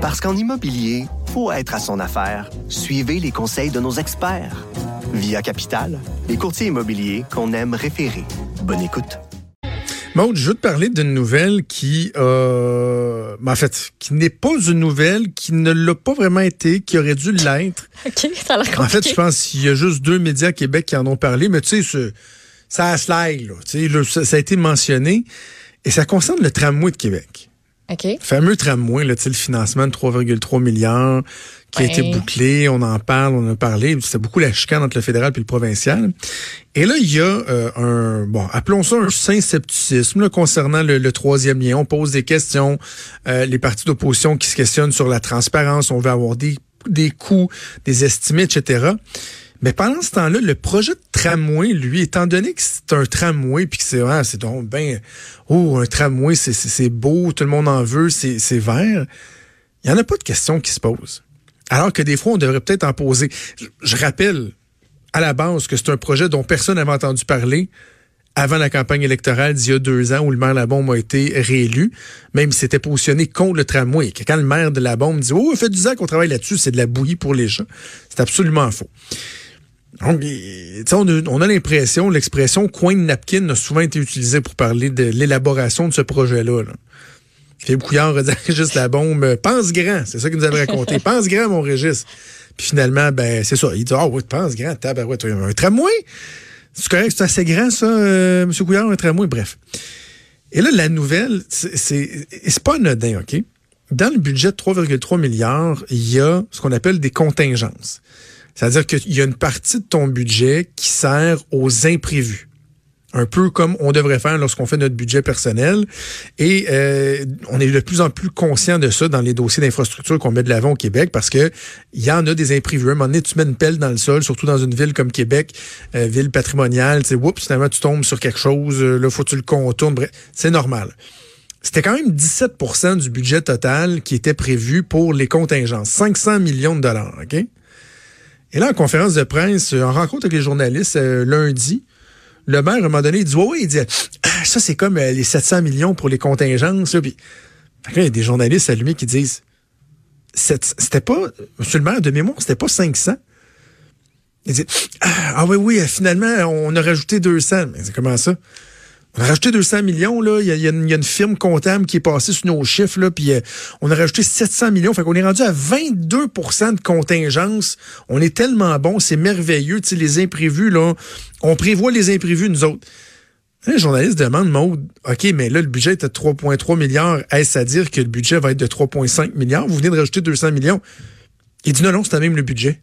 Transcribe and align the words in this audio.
Parce 0.00 0.18
qu'en 0.18 0.34
immobilier, 0.34 1.04
faut 1.34 1.52
être 1.52 1.74
à 1.74 1.78
son 1.78 2.00
affaire. 2.00 2.48
Suivez 2.70 3.20
les 3.20 3.32
conseils 3.32 3.68
de 3.68 3.80
nos 3.80 3.92
experts. 3.92 4.66
Via 5.12 5.42
Capital, 5.42 5.98
les 6.26 6.38
courtiers 6.38 6.68
immobiliers 6.68 7.24
qu'on 7.30 7.52
aime 7.52 7.74
référer. 7.74 8.24
Bonne 8.62 8.80
écoute. 8.80 9.18
Maud, 10.14 10.34
je 10.36 10.48
veux 10.48 10.54
te 10.54 10.60
parler 10.60 10.88
d'une 10.88 11.12
nouvelle 11.12 11.64
qui, 11.64 12.12
euh, 12.16 13.36
en 13.46 13.54
fait, 13.54 13.90
qui 13.98 14.14
n'est 14.14 14.30
pas 14.30 14.54
une 14.68 14.80
nouvelle, 14.80 15.34
qui 15.34 15.52
ne 15.52 15.70
l'a 15.70 15.94
pas 15.94 16.14
vraiment 16.14 16.40
été, 16.40 16.80
qui 16.80 16.96
aurait 16.96 17.14
dû 17.14 17.32
l'être. 17.32 17.90
OK, 18.06 18.30
ça 18.34 18.54
a. 18.54 18.80
En 18.80 18.88
fait, 18.88 19.06
je 19.06 19.14
pense 19.14 19.48
qu'il 19.48 19.64
y 19.64 19.68
a 19.68 19.74
juste 19.74 20.00
deux 20.00 20.18
médias 20.18 20.48
à 20.48 20.52
Québec 20.52 20.86
qui 20.86 20.96
en 20.96 21.06
ont 21.06 21.16
parlé, 21.16 21.50
mais 21.50 21.60
tu 21.60 21.82
sais, 21.82 22.12
ça 22.70 22.92
a 22.92 22.96
slide, 22.96 23.48
là. 23.48 23.54
Tu 23.68 23.90
sais, 23.90 24.04
ça, 24.04 24.24
ça 24.24 24.36
a 24.36 24.38
été 24.38 24.56
mentionné. 24.56 25.24
Et 25.84 25.90
ça 25.90 26.06
concerne 26.06 26.42
le 26.42 26.50
tramway 26.50 26.90
de 26.90 26.96
Québec. 26.96 27.49
OK. 27.90 28.04
Le 28.04 28.16
fameux 28.20 28.56
tramway, 28.56 29.04
là, 29.04 29.14
le 29.24 29.32
financement 29.32 29.86
de 29.86 29.92
3,3 29.92 30.62
milliards 30.62 31.22
qui 31.70 31.82
a 31.82 31.86
été 31.86 32.02
bouclé, 32.12 32.68
on 32.68 32.82
en 32.82 32.98
parle, 32.98 33.34
on 33.34 33.46
en 33.48 33.52
a 33.52 33.56
parlé, 33.56 33.96
c'était 34.00 34.18
beaucoup 34.18 34.40
la 34.40 34.52
chicane 34.52 34.82
entre 34.82 34.96
le 34.96 35.02
fédéral 35.02 35.32
et 35.34 35.38
le 35.38 35.44
provincial. 35.44 36.12
Et 36.74 36.84
là, 36.84 36.94
il 37.00 37.12
y 37.12 37.20
a 37.20 37.24
euh, 37.24 37.70
un, 37.76 38.26
bon, 38.26 38.46
appelons 38.52 38.82
ça 38.82 38.96
un 38.96 39.10
saint 39.10 39.40
scepticisme 39.40 40.28
concernant 40.30 40.82
le, 40.82 41.12
troisième 41.12 41.60
lien. 41.60 41.76
On 41.76 41.84
pose 41.84 42.12
des 42.12 42.22
questions, 42.22 42.78
euh, 43.28 43.46
les 43.46 43.58
partis 43.58 43.84
d'opposition 43.84 44.36
qui 44.36 44.48
se 44.48 44.56
questionnent 44.56 44.92
sur 44.92 45.08
la 45.08 45.20
transparence, 45.20 45.90
on 45.90 45.98
veut 45.98 46.10
avoir 46.10 46.36
des, 46.36 46.56
des 46.88 47.10
coûts, 47.10 47.48
des 47.84 48.04
estimés, 48.04 48.44
etc. 48.44 48.94
Mais 49.62 49.72
pendant 49.74 50.00
ce 50.00 50.10
temps-là, 50.12 50.40
le 50.40 50.54
projet 50.54 50.94
de 50.94 51.00
tramway, 51.12 51.72
lui, 51.72 52.00
étant 52.00 52.26
donné 52.26 52.54
que 52.54 52.62
c'est 52.62 52.92
un 52.92 53.04
tramway, 53.04 53.66
puis 53.66 53.78
que 53.78 53.84
c'est 53.84 54.00
ah, 54.00 54.24
c'est 54.24 54.40
donc 54.40 54.66
ben, 54.66 55.00
oh, 55.48 55.78
un 55.78 55.86
tramway, 55.86 56.34
c'est 56.34 56.88
beau, 56.88 57.32
tout 57.32 57.44
le 57.44 57.50
monde 57.50 57.68
en 57.68 57.84
veut, 57.84 58.08
c'est 58.08 58.58
vert, 58.58 59.06
il 59.84 59.90
n'y 59.90 59.96
en 59.96 59.98
a 59.98 60.04
pas 60.04 60.16
de 60.16 60.22
questions 60.22 60.60
qui 60.60 60.72
se 60.72 60.80
posent. 60.80 61.22
Alors 61.68 61.92
que 61.92 62.02
des 62.02 62.16
fois, 62.16 62.32
on 62.32 62.38
devrait 62.38 62.60
peut-être 62.60 62.84
en 62.84 62.92
poser. 62.92 63.30
Je, 63.82 63.96
rappelle 63.96 64.52
à 65.12 65.20
la 65.20 65.34
base 65.34 65.66
que 65.66 65.76
c'est 65.76 65.90
un 65.90 65.96
projet 65.96 66.28
dont 66.28 66.42
personne 66.42 66.76
n'avait 66.76 66.92
entendu 66.92 67.24
parler 67.24 67.68
avant 68.34 68.58
la 68.58 68.70
campagne 68.70 69.02
électorale 69.02 69.54
d'il 69.54 69.72
y 69.72 69.74
a 69.74 69.78
deux 69.78 70.12
ans 70.12 70.20
où 70.20 70.30
le 70.30 70.36
maire 70.36 70.54
Labombe 70.54 70.90
a 70.90 70.96
été 70.96 71.40
réélu, 71.40 71.92
même 72.32 72.52
s'était 72.52 72.78
positionné 72.78 73.26
contre 73.26 73.54
le 73.54 73.64
tramway. 73.64 74.12
quand 74.12 74.36
le 74.36 74.42
maire 74.42 74.70
de 74.70 74.80
Labombe 74.80 75.20
dit 75.20 75.32
«Oh, 75.34 75.54
fait 75.56 75.68
du 75.68 75.86
ans 75.86 75.94
qu'on 75.96 76.06
travaille 76.06 76.28
là-dessus, 76.28 76.56
c'est 76.56 76.70
de 76.70 76.76
la 76.76 76.86
bouillie 76.86 77.16
pour 77.16 77.34
les 77.34 77.48
gens», 77.48 77.64
c'est 78.08 78.20
absolument 78.20 78.70
faux. 78.70 78.88
Donc, 80.00 80.24
on 80.92 81.08
a, 81.08 81.28
on 81.28 81.40
a 81.40 81.46
l'impression, 81.46 82.10
l'expression 82.10 82.68
coin 82.68 82.94
de 82.94 83.00
napkin 83.00 83.48
a 83.48 83.56
souvent 83.56 83.80
été 83.80 83.98
utilisée 83.98 84.40
pour 84.40 84.54
parler 84.54 84.90
de 84.90 85.04
l'élaboration 85.04 85.88
de 85.88 85.92
ce 85.92 86.02
projet-là. 86.02 86.62
Philippe 87.58 87.82
Couillard 87.82 88.16
a 88.16 88.22
dit 88.22 88.32
juste 88.48 88.74
la 88.74 88.88
bombe. 88.88 89.36
Pense 89.36 89.72
grand, 89.72 90.02
c'est 90.06 90.18
ça 90.18 90.30
qu'il 90.30 90.38
nous 90.38 90.44
avait 90.44 90.60
raconté. 90.60 90.98
pense 90.98 91.28
grand, 91.28 91.48
mon 91.48 91.60
Régis. 91.60 92.04
Puis 92.56 92.68
finalement, 92.68 93.12
ben 93.12 93.44
c'est 93.44 93.56
ça. 93.56 93.70
Il 93.74 93.84
dit 93.84 93.92
Ah 93.94 94.06
oh, 94.06 94.10
oui, 94.12 94.22
pense 94.26 94.54
grand, 94.54 94.74
tabarouette, 94.76 95.24
un 95.24 95.52
tramway. 95.52 95.90
C'est 96.72 96.88
correct, 96.88 97.12
c'est 97.16 97.24
assez 97.24 97.44
grand, 97.44 97.70
ça, 97.70 97.86
euh, 97.86 98.44
M. 98.44 98.52
Couillard, 98.52 98.88
un 98.88 98.96
tramway, 98.96 99.26
bref. 99.26 99.58
Et 100.52 100.62
là, 100.62 100.70
la 100.72 100.88
nouvelle, 100.88 101.42
c'est 101.48 102.62
pas 102.64 102.76
anodin, 102.76 103.20
OK? 103.20 103.42
Dans 103.90 104.12
le 104.12 104.18
budget 104.18 104.52
de 104.52 104.56
3,3 104.56 105.18
milliards, 105.18 105.84
il 105.90 106.14
y 106.14 106.20
a 106.20 106.42
ce 106.50 106.60
qu'on 106.60 106.72
appelle 106.72 107.00
des 107.00 107.10
contingences. 107.10 108.00
C'est-à-dire 108.60 108.84
qu'il 108.84 109.14
y 109.14 109.22
a 109.22 109.24
une 109.24 109.36
partie 109.36 109.78
de 109.78 109.84
ton 109.84 110.06
budget 110.06 110.70
qui 110.76 110.90
sert 110.90 111.38
aux 111.50 111.86
imprévus. 111.86 112.50
Un 113.14 113.24
peu 113.24 113.48
comme 113.48 113.74
on 113.80 113.90
devrait 113.90 114.18
faire 114.18 114.36
lorsqu'on 114.36 114.66
fait 114.66 114.76
notre 114.76 114.94
budget 114.94 115.22
personnel. 115.22 115.86
Et 116.38 116.66
euh, 116.68 117.24
on 117.48 117.58
est 117.58 117.70
de 117.70 117.80
plus 117.80 118.02
en 118.02 118.10
plus 118.10 118.28
conscient 118.28 118.78
de 118.78 118.90
ça 118.90 119.08
dans 119.08 119.22
les 119.22 119.32
dossiers 119.32 119.62
d'infrastructure 119.62 120.18
qu'on 120.18 120.30
met 120.30 120.42
de 120.42 120.50
l'avant 120.50 120.72
au 120.72 120.74
Québec 120.74 121.08
parce 121.10 121.30
que 121.30 121.50
il 121.94 122.04
y 122.04 122.12
en 122.12 122.26
a 122.26 122.34
des 122.34 122.54
imprévus. 122.54 122.90
À 122.90 122.92
un 122.92 122.94
moment 122.96 123.06
donné, 123.06 123.22
tu 123.22 123.38
mets 123.38 123.44
une 123.44 123.56
pelle 123.56 123.78
dans 123.78 123.88
le 123.88 123.96
sol, 123.96 124.22
surtout 124.22 124.44
dans 124.44 124.58
une 124.58 124.74
ville 124.74 124.92
comme 124.92 125.10
Québec, 125.10 125.54
euh, 125.94 126.06
ville 126.06 126.30
patrimoniale. 126.30 127.02
Tu 127.02 127.08
sais, 127.08 127.14
oups, 127.14 127.42
finalement, 127.42 127.70
tu 127.70 127.80
tombes 127.80 128.04
sur 128.04 128.20
quelque 128.20 128.38
chose. 128.38 128.82
Euh, 128.82 128.98
là, 128.98 129.08
faut 129.08 129.24
que 129.24 129.30
tu 129.30 129.36
le 129.36 129.42
contournes. 129.42 129.94
Bref, 129.94 130.10
c'est 130.34 130.50
normal. 130.50 130.94
C'était 131.62 131.80
quand 131.80 131.94
même 131.94 132.10
17% 132.10 132.98
du 132.98 133.08
budget 133.08 133.40
total 133.40 134.02
qui 134.02 134.16
était 134.16 134.34
prévu 134.34 134.82
pour 134.82 135.14
les 135.14 135.28
contingences. 135.28 135.88
500 135.88 136.40
millions 136.40 136.76
de 136.76 136.82
dollars, 136.82 137.16
OK? 137.22 137.42
Et 138.52 138.58
là, 138.58 138.70
en 138.70 138.72
conférence 138.72 139.14
de 139.14 139.22
presse, 139.22 139.72
en 139.72 139.92
rencontre 139.92 140.26
avec 140.26 140.32
les 140.32 140.42
journalistes 140.42 140.96
euh, 140.96 141.24
lundi, 141.24 141.84
le 142.46 142.62
maire, 142.62 142.74
à 142.74 142.78
un 142.78 142.82
moment 142.82 143.02
donné, 143.02 143.18
il 143.18 143.24
dit, 143.24 143.36
oui, 143.36 143.60
il 143.62 143.68
dit, 143.68 143.78
ah, 143.78 144.44
ça, 144.44 144.58
c'est 144.58 144.74
comme 144.74 144.96
euh, 144.96 145.12
les 145.12 145.24
700 145.24 145.62
millions 145.62 145.94
pour 145.94 146.08
les 146.08 146.18
contingences. 146.18 146.94
Là. 146.94 147.00
Puis, 147.00 147.16
il 147.96 148.02
y 148.02 148.06
a 148.06 148.10
des 148.10 148.22
journalistes 148.22 148.70
allumés 148.70 148.94
qui 148.94 149.06
disent, 149.06 149.42
c'était 150.34 151.00
pas, 151.00 151.28
monsieur 151.58 151.78
le 151.78 151.84
maire, 151.84 152.00
de 152.00 152.10
mémoire, 152.10 152.36
c'était 152.40 152.56
pas 152.56 152.68
500. 152.68 153.14
Il 154.46 154.54
dit, 154.54 154.66
ah, 155.00 155.08
ah 155.36 155.46
oui, 155.46 155.56
oui, 155.56 155.80
finalement, 155.86 156.34
on 156.48 156.74
a 156.74 156.82
rajouté 156.82 157.20
200. 157.20 157.66
Mais 157.72 157.80
comment 157.94 158.16
ça? 158.16 158.34
Rajouté 159.20 159.50
200 159.50 159.82
millions, 159.82 160.22
là. 160.22 160.40
Il 160.40 160.46
y, 160.46 160.66
a, 160.66 160.70
une, 160.70 161.02
firme 161.02 161.36
comptable 161.36 161.84
qui 161.84 161.98
est 161.98 162.00
passée 162.00 162.32
sur 162.32 162.46
nos 162.46 162.64
chiffres, 162.64 162.98
là, 162.98 163.10
puis 163.10 163.32
euh, 163.32 163.40
on 163.82 163.90
a 163.90 163.94
rajouté 163.94 164.22
700 164.22 164.70
millions. 164.70 164.94
Fait 164.94 165.02
qu'on 165.02 165.14
est 165.14 165.22
rendu 165.22 165.42
à 165.42 165.52
22% 165.52 166.76
de 166.76 166.80
contingence. 166.80 167.76
On 168.08 168.22
est 168.22 168.34
tellement 168.34 168.78
bon, 168.78 168.98
c'est 168.98 169.18
merveilleux. 169.18 169.82
Tu 169.82 169.90
sais, 169.90 169.96
les 169.96 170.20
imprévus, 170.20 170.70
là, 170.70 170.94
on 171.42 171.54
prévoit 171.54 171.92
les 171.92 172.08
imprévus, 172.08 172.48
nous 172.48 172.64
autres. 172.64 172.88
Les 173.66 173.78
journalistes 173.78 174.18
demandent, 174.18 174.50
Maud, 174.50 174.88
OK, 175.06 175.26
mais 175.34 175.50
là, 175.50 175.60
le 175.60 175.68
budget 175.68 175.92
est 175.92 176.02
de 176.02 176.08
3,3 176.08 176.78
milliards. 176.78 177.20
Est-ce 177.30 177.58
à 177.58 177.64
dire 177.66 177.90
que 177.90 178.00
le 178.00 178.06
budget 178.06 178.40
va 178.40 178.52
être 178.52 178.58
de 178.58 178.66
3,5 178.66 179.34
milliards? 179.34 179.66
Vous 179.66 179.76
venez 179.76 179.90
de 179.90 179.98
rajouter 179.98 180.22
200 180.22 180.52
millions. 180.52 180.80
Il 181.66 181.74
dit 181.74 181.82
non, 181.82 181.92
non, 181.92 182.04
c'est 182.04 182.18
même 182.20 182.36
le 182.36 182.42
budget. 182.42 182.80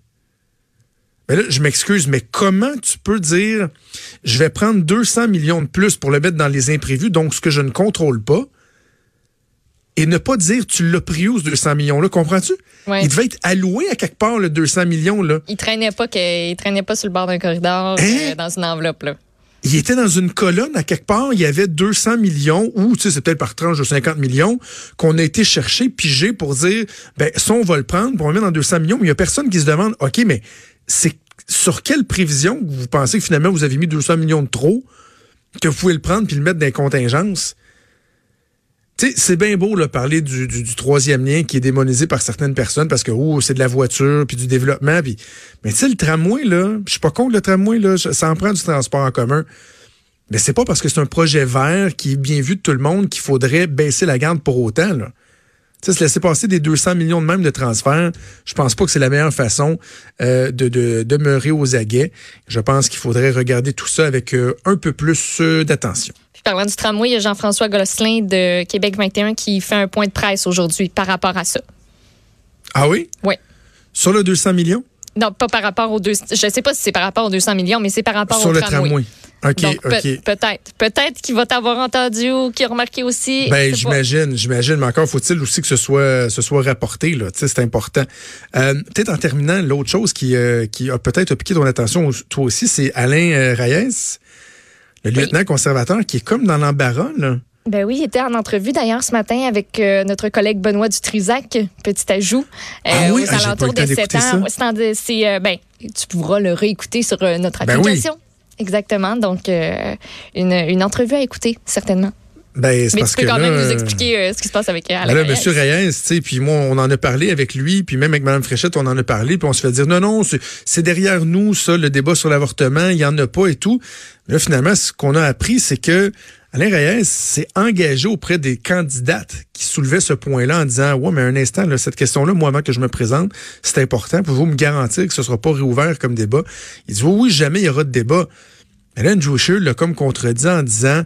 Mais 1.30 1.36
là, 1.36 1.44
je 1.50 1.62
m'excuse, 1.62 2.08
mais 2.08 2.22
comment 2.22 2.76
tu 2.82 2.98
peux 2.98 3.20
dire, 3.20 3.70
je 4.24 4.38
vais 4.38 4.50
prendre 4.50 4.82
200 4.82 5.28
millions 5.28 5.62
de 5.62 5.68
plus 5.68 5.98
pour 5.98 6.12
le 6.12 6.20
mettre 6.20 6.38
dans 6.38 6.48
les 6.48 6.70
imprévus, 6.70 7.10
donc 7.10 7.34
ce 7.34 7.42
que 7.42 7.50
je 7.50 7.62
ne 7.62 7.70
contrôle 7.70 8.22
pas, 8.24 8.44
et 9.98 10.06
ne 10.06 10.18
pas 10.18 10.38
dire, 10.38 10.66
tu 10.66 10.90
l'as 10.90 11.02
pris 11.02 11.28
où 11.28 11.40
ce 11.40 11.44
200 11.44 11.76
millions-là, 11.76 12.08
comprends-tu? 12.08 12.54
Il 13.02 13.10
devait 13.10 13.26
être 13.26 13.38
alloué 13.44 13.90
à 13.90 13.96
quelque 13.96 14.16
part, 14.16 14.38
le 14.38 14.50
200 14.50 14.86
millions-là. 14.86 15.40
Il 15.50 15.58
traînait 15.58 15.92
pas 15.92 16.06
il 16.14 16.56
traînait 16.56 16.84
pas 16.84 16.96
sur 16.96 17.08
le 17.08 17.14
bord 17.14 17.28
d'un 17.28 17.40
corridor, 17.40 17.98
hein? 18.00 18.04
euh, 18.04 18.36
dans 18.36 18.50
une 18.50 18.64
enveloppe, 18.64 19.04
là. 19.04 19.18
Il 19.64 19.76
était 19.76 19.96
dans 19.96 20.08
une 20.08 20.32
colonne 20.32 20.76
à 20.76 20.84
quelque 20.84 21.06
part, 21.06 21.34
il 21.34 21.40
y 21.40 21.46
avait 21.46 21.68
200 21.68 22.18
millions, 22.18 22.72
ou 22.76 22.96
tu 22.96 23.02
sais, 23.02 23.12
c'est 23.12 23.22
peut-être 23.22 23.40
par 23.40 23.56
tranche 23.56 23.80
de 23.80 23.84
50 23.84 24.18
millions, 24.18 24.60
qu'on 24.98 25.18
a 25.18 25.24
été 25.24 25.44
chercher, 25.44 25.90
pigé 25.90 26.32
pour 26.32 26.56
dire, 26.56 26.86
ben, 27.18 27.32
ça, 27.36 27.54
on 27.54 27.64
va 27.64 27.76
le 27.76 27.84
prendre 27.84 28.16
pour 28.18 28.28
le 28.28 28.36
mettre 28.36 28.46
dans 28.46 28.52
200 28.52 28.82
millions, 28.82 28.98
mais 28.98 29.06
il 29.06 29.10
y 29.10 29.12
a 29.12 29.16
personne 29.16 29.50
qui 29.50 29.60
se 29.60 29.66
demande, 29.66 29.96
OK, 30.00 30.22
mais 30.26 30.42
c'est 30.88 31.16
sur 31.48 31.84
quelle 31.84 32.06
prévision 32.06 32.60
vous 32.64 32.88
pensez 32.88 33.20
que 33.20 33.24
finalement 33.24 33.52
vous 33.52 33.64
avez 33.64 33.78
mis 33.78 33.88
200 33.88 34.18
millions 34.18 34.44
de 34.44 34.48
trop, 34.48 34.84
que 35.62 35.68
vous 35.68 35.76
pouvez 35.76 35.94
le 35.94 36.00
prendre 36.00 36.28
puis 36.28 36.36
le 36.36 36.42
mettre 36.42 36.60
dans 36.60 36.66
les 36.66 36.72
contingences? 36.72 37.56
c'est 39.16 39.36
bien 39.36 39.58
beau 39.58 39.76
de 39.76 39.86
parler 39.86 40.22
du, 40.22 40.76
troisième 40.76 41.26
lien 41.26 41.44
qui 41.44 41.58
est 41.58 41.60
démonisé 41.60 42.08
par 42.08 42.22
certaines 42.22 42.56
personnes 42.56 42.88
parce 42.88 43.04
que 43.04 43.12
oh, 43.12 43.42
c'est 43.42 43.54
de 43.54 43.60
la 43.60 43.68
voiture 43.68 44.26
puis 44.28 44.38
du 44.38 44.48
développement. 44.48 45.02
Mais 45.64 45.72
tu 45.72 45.78
sais, 45.78 45.88
le 45.88 45.96
tramway, 45.96 46.44
là, 46.44 46.78
je 46.86 46.92
suis 46.92 47.00
pas 47.00 47.12
contre 47.12 47.34
le 47.34 47.42
tramway, 47.42 47.80
là, 47.80 47.98
ça 47.98 48.30
en 48.30 48.36
prend 48.36 48.54
du 48.54 48.62
transport 48.62 49.02
en 49.02 49.12
commun. 49.12 49.46
Mais 50.32 50.40
c'est 50.40 50.54
pas 50.54 50.66
parce 50.66 50.82
que 50.82 50.90
c'est 50.90 51.00
un 51.00 51.06
projet 51.06 51.46
vert 51.46 51.96
qui 51.96 52.14
est 52.14 52.18
bien 52.18 52.42
vu 52.42 52.56
de 52.56 52.62
tout 52.62 52.72
le 52.72 52.80
monde 52.80 53.08
qu'il 53.08 53.22
faudrait 53.22 53.68
baisser 53.68 54.06
la 54.06 54.18
garde 54.18 54.42
pour 54.42 54.60
autant. 54.60 54.98
Sais, 55.82 55.94
se 55.94 56.04
laisser 56.04 56.20
passer 56.20 56.48
des 56.48 56.60
200 56.60 56.96
millions 56.96 57.22
de 57.22 57.26
même 57.26 57.42
de 57.42 57.50
transferts, 57.50 58.12
je 58.46 58.54
pense 58.54 58.76
pas 58.76 58.86
que 58.86 58.92
c'est 58.92 59.00
la 59.00 59.10
meilleure 59.10 59.34
façon 59.34 59.78
euh, 60.22 60.52
de, 60.52 60.68
de, 60.68 61.04
demeurer 61.04 61.52
aux 61.52 61.76
aguets. 61.76 62.12
Je 62.48 62.60
pense 62.60 62.90
qu'il 62.90 63.00
faudrait 63.00 63.32
regarder 63.32 63.74
tout 63.74 63.88
ça 63.88 64.06
avec 64.06 64.34
euh, 64.34 64.56
un 64.66 64.76
peu 64.76 64.92
plus 64.92 65.40
euh, 65.42 65.64
d'attention. 65.64 66.14
Parlant 66.44 66.66
du 66.66 66.76
tramway, 66.76 67.10
il 67.10 67.12
y 67.12 67.16
a 67.16 67.20
Jean-François 67.20 67.68
Gosselin 67.68 68.22
de 68.22 68.64
Québec 68.64 68.96
21 68.96 69.34
qui 69.34 69.60
fait 69.60 69.76
un 69.76 69.90
point 69.90 70.06
de 70.06 70.12
presse 70.12 70.48
aujourd'hui 70.48 70.88
par 70.88 71.06
rapport 71.06 71.36
à 71.36 71.44
ça. 71.44 71.60
Ah 72.74 72.88
oui? 72.88 73.10
Oui. 73.24 73.36
Sur 73.92 74.14
le 74.14 74.24
200 74.24 74.54
millions? 74.54 74.84
Non, 75.18 75.34
pas 75.34 75.48
par 75.48 75.62
rapport 75.62 75.92
aux 75.92 76.00
deux. 76.00 76.14
Je 76.14 76.36
sais 76.50 76.62
pas 76.62 76.74
si 76.74 76.84
c'est 76.84 76.92
par 76.94 77.04
rapport 77.04 77.26
aux 77.26 77.30
200 77.30 77.56
millions, 77.56 77.82
mais 77.82 77.90
c'est 77.90 78.04
par 78.04 78.14
rapport 78.14 78.40
Sur 78.40 78.52
au 78.52 78.54
le 78.54 78.62
tramway. 78.62 79.04
OK, 79.44 79.64
OK. 79.86 80.22
peut-être. 80.24 80.74
Peut-être 80.78 81.22
qu'il 81.22 81.36
va 81.36 81.46
t'avoir 81.46 81.78
entendu 81.78 82.32
ou 82.32 82.52
qu'il 82.52 82.66
a 82.66 82.70
remarqué 82.70 83.04
aussi. 83.04 83.48
Ben, 83.50 83.74
j'imagine, 83.74 84.36
j'imagine, 84.36 84.78
mais 84.78 84.88
encore 84.88 85.08
faut-il 85.08 85.40
aussi 85.40 85.62
que 85.62 85.68
ce 85.68 85.76
soit, 85.76 86.30
ce 86.30 86.42
soit 86.42 86.64
rapporté, 86.64 87.12
là. 87.12 87.30
Tu 87.30 87.40
sais, 87.40 87.48
c'est 87.48 87.62
important. 87.62 88.04
Euh, 88.56 88.74
peut-être 88.74 89.10
en 89.10 89.18
terminant, 89.18 89.62
l'autre 89.62 89.90
chose 89.90 90.12
qui, 90.12 90.36
euh, 90.36 90.66
qui 90.66 90.90
a 90.90 90.98
peut-être 90.98 91.36
piqué 91.36 91.54
ton 91.54 91.64
attention, 91.64 92.10
toi 92.30 92.46
aussi, 92.46 92.68
c'est 92.68 92.92
Alain 92.96 93.32
euh, 93.32 93.54
Reyes, 93.56 94.18
le 95.04 95.12
lieutenant 95.12 95.44
conservateur, 95.44 96.00
qui 96.06 96.18
est 96.18 96.24
comme 96.24 96.46
dans 96.46 96.58
l'embarras, 96.58 97.12
là. 97.18 97.38
Ben 97.68 97.84
oui, 97.84 97.98
il 98.00 98.04
était 98.06 98.22
en 98.22 98.34
entrevue 98.34 98.72
d'ailleurs 98.72 99.04
ce 99.04 99.12
matin 99.12 99.42
avec 99.42 99.78
notre 100.08 100.30
collègue 100.30 100.58
Benoît 100.60 100.88
Dutrisac, 100.88 101.58
petit 101.84 102.14
ajout, 102.14 102.46
ah 102.86 103.10
oui? 103.12 103.24
aux 103.24 103.28
ah, 103.30 103.46
alentours 103.46 103.74
des 103.74 103.88
7 103.88 104.16
ans. 104.16 104.44
C'est, 104.94 105.40
ben, 105.42 105.58
tu 105.82 106.08
pourras 106.08 106.40
le 106.40 106.54
réécouter 106.54 107.04
sur 107.04 107.18
notre 107.40 107.66
ben 107.66 107.78
application. 107.78 108.16
Exactement. 108.60 109.16
Donc, 109.16 109.50
euh, 109.50 109.96
une, 110.36 110.52
une 110.52 110.84
entrevue 110.84 111.16
à 111.16 111.22
écouter, 111.22 111.58
certainement. 111.66 112.12
Ben, 112.56 112.90
Mais 112.94 113.00
parce 113.02 113.12
tu 113.12 113.18
peux 113.18 113.22
que 113.24 113.28
quand 113.28 113.38
là, 113.38 113.52
même 113.52 113.64
nous 113.64 113.72
expliquer 113.72 114.18
euh, 114.18 114.34
ce 114.34 114.42
qui 114.42 114.48
se 114.48 114.52
passe 114.52 114.68
avec 114.68 114.90
Alain 114.90 115.14
là. 115.14 115.24
Monsieur 115.26 115.52
Reyes, 115.52 115.90
tu 115.90 115.94
sais, 115.94 116.22
puis 116.22 116.40
moi, 116.40 116.56
on 116.56 116.80
en 116.80 116.90
a 116.90 116.98
parlé 116.98 117.30
avec 117.30 117.54
lui, 117.54 117.84
puis 117.84 117.98
même 117.98 118.12
avec 118.14 118.24
Mme 118.24 118.42
Fréchette, 118.42 118.76
on 118.78 118.88
en 118.88 118.98
a 118.98 119.04
parlé, 119.04 119.38
puis 119.38 119.48
on 119.48 119.54
se 119.54 119.62
fait 119.62 119.72
dire, 119.72 119.86
non, 119.86 120.00
non, 120.00 120.24
c'est- 120.24 120.82
derrière 120.82 121.24
nous, 121.24 121.54
ça, 121.54 121.78
le 121.78 121.92
débat 121.92 122.16
sur 122.16 122.30
l'avortement, 122.30 122.88
il 122.90 122.98
y 122.98 123.06
en 123.06 123.16
a 123.20 123.28
pas 123.28 123.46
et 123.48 123.56
tout. 123.56 123.80
Là, 124.28 124.40
finalement, 124.40 124.74
ce 124.74 124.92
qu'on 124.92 125.14
a 125.14 125.22
appris, 125.22 125.60
c'est 125.60 125.78
que 125.78 126.12
Alain 126.60 126.76
Reyes 126.76 127.06
s'est 127.06 127.48
engagé 127.56 128.08
auprès 128.08 128.40
des 128.40 128.58
candidates 128.58 129.44
qui 129.54 129.64
soulevaient 129.64 130.00
ce 130.00 130.14
point-là 130.14 130.62
en 130.62 130.66
disant, 130.66 130.96
ouais, 130.96 131.12
mais 131.12 131.22
un 131.22 131.36
instant, 131.36 131.66
cette 131.78 131.96
question-là, 131.96 132.34
moi, 132.34 132.50
avant 132.50 132.64
que 132.64 132.72
je 132.72 132.80
me 132.80 132.88
présente, 132.88 133.32
c'est 133.62 133.80
important. 133.80 134.24
Pouvez-vous 134.24 134.48
me 134.48 134.56
garantir 134.56 135.06
que 135.06 135.14
ce 135.14 135.22
sera 135.22 135.40
pas 135.40 135.54
réouvert 135.54 136.00
comme 136.00 136.16
débat? 136.16 136.42
Il 136.88 136.96
dit, 136.96 137.04
oui, 137.04 137.30
jamais 137.30 137.60
il 137.60 137.66
y 137.66 137.70
aura 137.70 137.84
de 137.84 137.92
débat. 137.92 138.26
Mais 138.96 139.04
là, 139.04 139.12
Andrew 139.12 139.38
l'a 139.60 139.76
comme 139.76 139.94
contredit 139.94 140.48
en 140.48 140.64
disant 140.64 141.04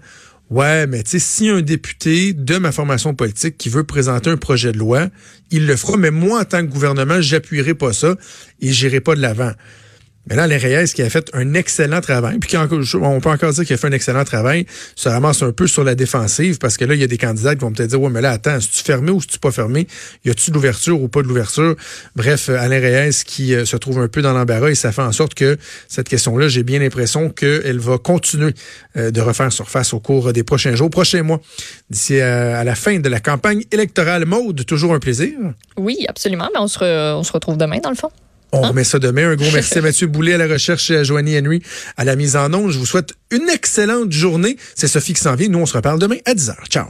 Ouais, 0.49 0.87
mais 0.87 1.03
tu 1.03 1.11
sais, 1.11 1.19
si 1.19 1.49
un 1.49 1.61
député 1.61 2.31
de 2.31 2.57
ma 2.57 2.71
formation 2.71 3.13
politique 3.13 3.57
qui 3.57 3.67
veut 3.67 3.83
présenter 3.83 4.29
un 4.29 4.37
projet 4.37 4.71
de 4.71 4.77
loi, 4.77 5.09
il 5.49 5.67
le 5.67 5.75
fera, 5.75 5.97
mais 5.97 6.11
moi, 6.11 6.39
en 6.39 6.45
tant 6.45 6.65
que 6.65 6.71
gouvernement, 6.71 7.19
j'appuierai 7.19 7.73
pas 7.73 7.91
ça 7.91 8.15
et 8.61 8.71
j'irai 8.71 9.01
pas 9.01 9.15
de 9.15 9.21
l'avant. 9.21 9.51
Mais 10.27 10.35
là, 10.35 10.43
Alain 10.43 10.57
Reyes, 10.57 10.93
qui 10.93 11.01
a 11.01 11.09
fait 11.09 11.29
un 11.33 11.55
excellent 11.55 11.99
travail, 11.99 12.37
puis 12.37 12.49
qui 12.49 12.57
on 12.57 12.67
peut 12.67 13.29
encore 13.29 13.51
dire 13.51 13.65
qu'il 13.65 13.73
a 13.73 13.77
fait 13.77 13.87
un 13.87 13.91
excellent 13.91 14.23
travail, 14.23 14.67
se 14.95 15.09
ramasse 15.09 15.41
un 15.41 15.51
peu 15.51 15.65
sur 15.67 15.83
la 15.83 15.95
défensive, 15.95 16.59
parce 16.59 16.77
que 16.77 16.85
là, 16.85 16.93
il 16.93 17.01
y 17.01 17.03
a 17.03 17.07
des 17.07 17.17
candidats 17.17 17.55
qui 17.55 17.61
vont 17.61 17.71
peut-être 17.71 17.89
dire, 17.89 18.01
ouais, 18.01 18.09
mais 18.11 18.21
là, 18.21 18.31
attends, 18.31 18.57
est-tu 18.57 18.83
fermé 18.83 19.09
ou 19.11 19.17
est-tu 19.17 19.39
pas 19.39 19.51
fermé? 19.51 19.87
Y 20.23 20.29
a-tu 20.29 20.51
d'ouverture 20.51 21.01
ou 21.01 21.07
pas 21.07 21.23
de 21.23 21.27
l'ouverture? 21.27 21.75
Bref, 22.15 22.49
euh, 22.49 22.57
Alain 22.59 22.79
Reyes 22.79 23.23
qui 23.25 23.55
euh, 23.55 23.65
se 23.65 23.77
trouve 23.77 23.97
un 23.99 24.07
peu 24.07 24.21
dans 24.21 24.33
l'embarras 24.33 24.69
et 24.69 24.75
ça 24.75 24.91
fait 24.91 25.01
en 25.01 25.11
sorte 25.11 25.33
que 25.33 25.57
cette 25.87 26.07
question-là, 26.07 26.47
j'ai 26.49 26.63
bien 26.63 26.79
l'impression 26.79 27.29
qu'elle 27.29 27.79
va 27.79 27.97
continuer 27.97 28.53
euh, 28.97 29.09
de 29.09 29.21
refaire 29.21 29.51
surface 29.51 29.93
au 29.93 29.99
cours 29.99 30.33
des 30.33 30.43
prochains 30.43 30.75
jours, 30.75 30.91
prochains 30.91 31.23
mois, 31.23 31.41
d'ici 31.89 32.21
à, 32.21 32.59
à 32.59 32.63
la 32.63 32.75
fin 32.75 32.99
de 32.99 33.09
la 33.09 33.19
campagne 33.19 33.63
électorale. 33.71 34.25
Maude, 34.25 34.65
toujours 34.65 34.93
un 34.93 34.99
plaisir. 34.99 35.31
Oui, 35.77 36.05
absolument. 36.07 36.49
Mais 36.53 36.59
re- 36.59 37.15
on 37.15 37.23
se 37.23 37.31
retrouve 37.31 37.57
demain, 37.57 37.79
dans 37.79 37.89
le 37.89 37.95
fond. 37.95 38.11
On 38.51 38.61
remet 38.61 38.83
ça 38.83 38.99
demain. 38.99 39.31
Un 39.31 39.35
gros 39.35 39.51
merci 39.53 39.77
à 39.77 39.81
Mathieu 39.81 40.07
Boulet 40.07 40.33
à 40.33 40.37
la 40.37 40.47
recherche 40.47 40.89
et 40.91 40.97
à 40.97 41.03
Joanie 41.03 41.37
Henry 41.37 41.61
à 41.97 42.03
la 42.03 42.15
mise 42.15 42.35
en 42.35 42.53
onde. 42.53 42.71
Je 42.71 42.79
vous 42.79 42.85
souhaite 42.85 43.13
une 43.31 43.49
excellente 43.49 44.11
journée. 44.11 44.57
C'est 44.75 44.87
Sophie 44.87 45.13
qui 45.13 45.21
s'en 45.21 45.35
vient. 45.35 45.47
Nous, 45.47 45.59
on 45.59 45.65
se 45.65 45.73
reparle 45.73 45.99
demain 45.99 46.17
à 46.25 46.33
10h. 46.33 46.55
Ciao. 46.69 46.87